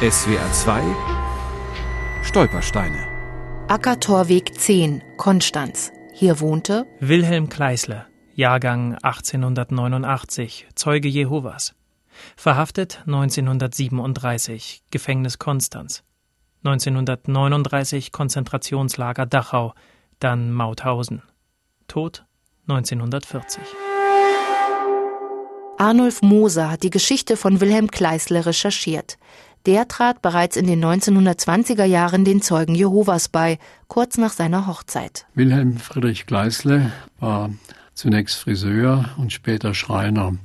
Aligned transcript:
SWR 0.00 0.52
2 0.52 0.80
Stolpersteine. 2.22 3.08
Ackertorweg 3.66 4.54
10, 4.56 5.02
Konstanz. 5.16 5.90
Hier 6.12 6.38
wohnte 6.38 6.86
Wilhelm 7.00 7.48
Kleisler, 7.48 8.06
Jahrgang 8.32 8.94
1889, 9.02 10.68
Zeuge 10.76 11.08
Jehovas. 11.08 11.74
Verhaftet 12.36 13.02
1937, 13.08 14.84
Gefängnis 14.92 15.40
Konstanz. 15.40 16.04
1939 16.62 18.12
Konzentrationslager 18.12 19.26
Dachau, 19.26 19.74
dann 20.20 20.52
Mauthausen. 20.52 21.22
Tod 21.88 22.24
1940. 22.68 23.64
Arnulf 25.80 26.22
Moser 26.22 26.72
hat 26.72 26.82
die 26.82 26.90
Geschichte 26.90 27.36
von 27.36 27.60
Wilhelm 27.60 27.88
Kleisler 27.88 28.46
recherchiert. 28.46 29.16
Der 29.68 29.86
trat 29.86 30.22
bereits 30.22 30.56
in 30.56 30.66
den 30.66 30.82
1920er 30.82 31.84
Jahren 31.84 32.24
den 32.24 32.40
Zeugen 32.40 32.74
Jehovas 32.74 33.28
bei, 33.28 33.58
kurz 33.86 34.16
nach 34.16 34.32
seiner 34.32 34.66
Hochzeit. 34.66 35.26
Wilhelm 35.34 35.76
Friedrich 35.76 36.24
Kleisle 36.24 36.90
war 37.20 37.50
zunächst 37.92 38.36
Friseur 38.36 39.10
und 39.18 39.30
später 39.30 39.74
Schreiner. 39.74 40.38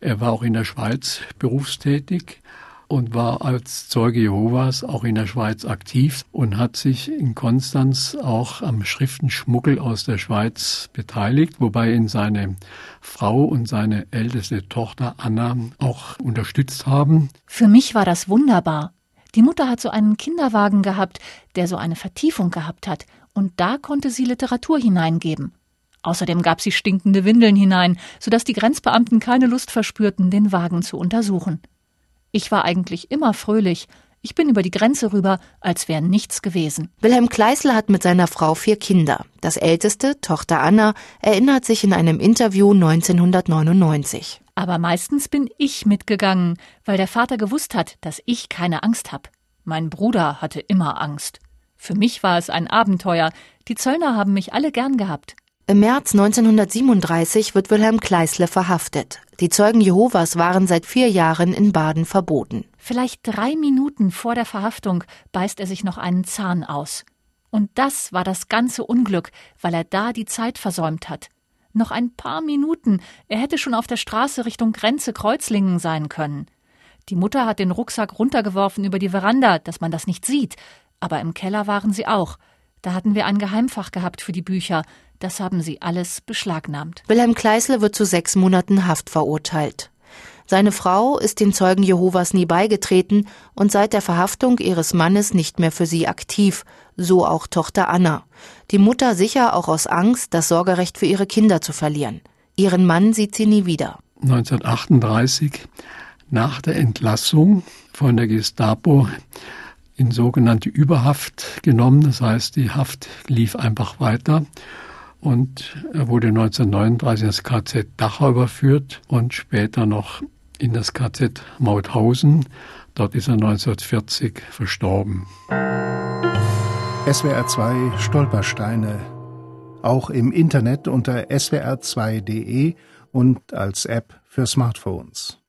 Er 0.00 0.18
war 0.20 0.32
auch 0.32 0.42
in 0.42 0.54
der 0.54 0.64
Schweiz 0.64 1.20
berufstätig 1.38 2.40
und 2.88 3.14
war 3.14 3.44
als 3.44 3.88
Zeuge 3.88 4.20
Jehovas 4.20 4.84
auch 4.84 5.04
in 5.04 5.14
der 5.14 5.26
Schweiz 5.26 5.64
aktiv 5.64 6.24
und 6.32 6.56
hat 6.56 6.76
sich 6.76 7.10
in 7.10 7.34
Konstanz 7.34 8.16
auch 8.20 8.62
am 8.62 8.84
Schriftenschmuggel 8.84 9.78
aus 9.78 10.04
der 10.04 10.18
Schweiz 10.18 10.88
beteiligt, 10.92 11.60
wobei 11.60 11.92
ihn 11.92 12.08
seine 12.08 12.56
Frau 13.00 13.44
und 13.44 13.68
seine 13.68 14.06
älteste 14.10 14.68
Tochter 14.68 15.14
Anna 15.18 15.56
auch 15.78 16.18
unterstützt 16.20 16.86
haben. 16.86 17.30
Für 17.46 17.68
mich 17.68 17.94
war 17.94 18.04
das 18.04 18.28
wunderbar. 18.28 18.92
Die 19.34 19.42
Mutter 19.42 19.68
hat 19.68 19.80
so 19.80 19.90
einen 19.90 20.16
Kinderwagen 20.16 20.82
gehabt, 20.82 21.18
der 21.56 21.66
so 21.66 21.76
eine 21.76 21.96
Vertiefung 21.96 22.50
gehabt 22.50 22.86
hat, 22.86 23.06
und 23.32 23.52
da 23.56 23.78
konnte 23.78 24.10
sie 24.10 24.24
Literatur 24.24 24.78
hineingeben. 24.78 25.52
Außerdem 26.02 26.42
gab 26.42 26.60
sie 26.60 26.70
stinkende 26.70 27.24
Windeln 27.24 27.56
hinein, 27.56 27.98
sodass 28.20 28.44
die 28.44 28.52
Grenzbeamten 28.52 29.20
keine 29.20 29.46
Lust 29.46 29.70
verspürten, 29.70 30.30
den 30.30 30.52
Wagen 30.52 30.82
zu 30.82 30.98
untersuchen. 30.98 31.60
Ich 32.34 32.50
war 32.50 32.64
eigentlich 32.64 33.12
immer 33.12 33.32
fröhlich. 33.32 33.86
Ich 34.20 34.34
bin 34.34 34.48
über 34.48 34.62
die 34.62 34.72
Grenze 34.72 35.12
rüber, 35.12 35.38
als 35.60 35.86
wäre 35.86 36.02
nichts 36.02 36.42
gewesen. 36.42 36.90
Wilhelm 37.00 37.28
Kleisler 37.28 37.76
hat 37.76 37.90
mit 37.90 38.02
seiner 38.02 38.26
Frau 38.26 38.56
vier 38.56 38.76
Kinder. 38.76 39.24
Das 39.40 39.56
älteste, 39.56 40.20
Tochter 40.20 40.58
Anna, 40.58 40.94
erinnert 41.22 41.64
sich 41.64 41.84
in 41.84 41.92
einem 41.92 42.18
Interview 42.18 42.72
1999. 42.72 44.40
Aber 44.56 44.78
meistens 44.78 45.28
bin 45.28 45.48
ich 45.58 45.86
mitgegangen, 45.86 46.58
weil 46.84 46.96
der 46.96 47.06
Vater 47.06 47.36
gewusst 47.36 47.76
hat, 47.76 47.98
dass 48.00 48.20
ich 48.26 48.48
keine 48.48 48.82
Angst 48.82 49.12
habe. 49.12 49.30
Mein 49.62 49.88
Bruder 49.88 50.42
hatte 50.42 50.58
immer 50.58 51.00
Angst. 51.00 51.38
Für 51.76 51.94
mich 51.94 52.24
war 52.24 52.36
es 52.36 52.50
ein 52.50 52.66
Abenteuer. 52.66 53.30
Die 53.68 53.76
Zöllner 53.76 54.16
haben 54.16 54.32
mich 54.32 54.52
alle 54.52 54.72
gern 54.72 54.96
gehabt. 54.96 55.36
Im 55.66 55.80
März 55.80 56.12
1937 56.12 57.54
wird 57.54 57.70
Wilhelm 57.70 57.98
Kleisle 57.98 58.48
verhaftet. 58.48 59.20
Die 59.40 59.48
Zeugen 59.48 59.80
Jehovas 59.80 60.36
waren 60.36 60.66
seit 60.66 60.84
vier 60.84 61.08
Jahren 61.08 61.54
in 61.54 61.72
Baden 61.72 62.04
verboten. 62.04 62.66
Vielleicht 62.76 63.20
drei 63.22 63.56
Minuten 63.56 64.10
vor 64.10 64.34
der 64.34 64.44
Verhaftung 64.44 65.04
beißt 65.32 65.60
er 65.60 65.66
sich 65.66 65.82
noch 65.82 65.96
einen 65.96 66.24
Zahn 66.24 66.64
aus. 66.64 67.06
Und 67.48 67.70
das 67.76 68.12
war 68.12 68.24
das 68.24 68.48
ganze 68.48 68.84
Unglück, 68.84 69.30
weil 69.58 69.72
er 69.72 69.84
da 69.84 70.12
die 70.12 70.26
Zeit 70.26 70.58
versäumt 70.58 71.08
hat. 71.08 71.30
Noch 71.72 71.90
ein 71.90 72.14
paar 72.14 72.42
Minuten, 72.42 73.00
er 73.28 73.38
hätte 73.38 73.56
schon 73.56 73.72
auf 73.72 73.86
der 73.86 73.96
Straße 73.96 74.44
Richtung 74.44 74.72
Grenze 74.72 75.14
Kreuzlingen 75.14 75.78
sein 75.78 76.10
können. 76.10 76.44
Die 77.08 77.16
Mutter 77.16 77.46
hat 77.46 77.58
den 77.58 77.70
Rucksack 77.70 78.18
runtergeworfen 78.18 78.84
über 78.84 78.98
die 78.98 79.08
Veranda, 79.08 79.60
dass 79.60 79.80
man 79.80 79.90
das 79.90 80.06
nicht 80.06 80.26
sieht. 80.26 80.56
Aber 81.00 81.20
im 81.20 81.32
Keller 81.32 81.66
waren 81.66 81.94
sie 81.94 82.06
auch. 82.06 82.36
Da 82.82 82.92
hatten 82.92 83.14
wir 83.14 83.24
ein 83.24 83.38
Geheimfach 83.38 83.92
gehabt 83.92 84.20
für 84.20 84.32
die 84.32 84.42
Bücher. 84.42 84.82
Das 85.18 85.40
haben 85.40 85.62
sie 85.62 85.80
alles 85.80 86.20
beschlagnahmt. 86.20 87.02
Wilhelm 87.06 87.34
Kleisle 87.34 87.80
wird 87.80 87.94
zu 87.94 88.04
sechs 88.04 88.36
Monaten 88.36 88.86
Haft 88.86 89.10
verurteilt. 89.10 89.90
Seine 90.46 90.72
Frau 90.72 91.18
ist 91.18 91.40
den 91.40 91.54
Zeugen 91.54 91.82
Jehovas 91.82 92.34
nie 92.34 92.44
beigetreten 92.44 93.26
und 93.54 93.72
seit 93.72 93.94
der 93.94 94.02
Verhaftung 94.02 94.58
ihres 94.58 94.92
Mannes 94.92 95.32
nicht 95.32 95.58
mehr 95.58 95.72
für 95.72 95.86
sie 95.86 96.06
aktiv, 96.06 96.64
so 96.96 97.26
auch 97.26 97.46
Tochter 97.46 97.88
Anna. 97.88 98.24
Die 98.70 98.78
Mutter 98.78 99.14
sicher 99.14 99.54
auch 99.54 99.68
aus 99.68 99.86
Angst, 99.86 100.34
das 100.34 100.48
Sorgerecht 100.48 100.98
für 100.98 101.06
ihre 101.06 101.26
Kinder 101.26 101.62
zu 101.62 101.72
verlieren. 101.72 102.20
Ihren 102.56 102.84
Mann 102.84 103.14
sieht 103.14 103.34
sie 103.34 103.46
nie 103.46 103.64
wieder. 103.64 103.98
1938, 104.22 105.62
nach 106.30 106.60
der 106.60 106.76
Entlassung 106.76 107.62
von 107.92 108.16
der 108.16 108.26
Gestapo, 108.26 109.08
in 109.96 110.10
sogenannte 110.10 110.68
Überhaft 110.68 111.62
genommen. 111.62 112.02
Das 112.02 112.20
heißt, 112.20 112.56
die 112.56 112.70
Haft 112.70 113.08
lief 113.28 113.56
einfach 113.56 114.00
weiter 114.00 114.44
und 115.24 115.76
er 115.94 116.08
wurde 116.08 116.28
1939 116.28 117.26
ins 117.26 117.42
KZ 117.42 117.86
Dachau 117.96 118.30
überführt 118.30 119.00
und 119.08 119.32
später 119.32 119.86
noch 119.86 120.22
in 120.58 120.72
das 120.72 120.92
KZ 120.92 121.42
Mauthausen. 121.58 122.46
Dort 122.94 123.14
ist 123.14 123.28
er 123.28 123.34
1940 123.34 124.40
verstorben. 124.50 125.26
SWR 127.10 127.46
2 127.46 127.98
Stolpersteine. 127.98 129.00
Auch 129.82 130.10
im 130.10 130.30
Internet 130.30 130.88
unter 130.88 131.30
swr2.de 131.30 132.74
und 133.12 133.52
als 133.52 133.86
App 133.86 134.20
für 134.24 134.46
Smartphones. 134.46 135.43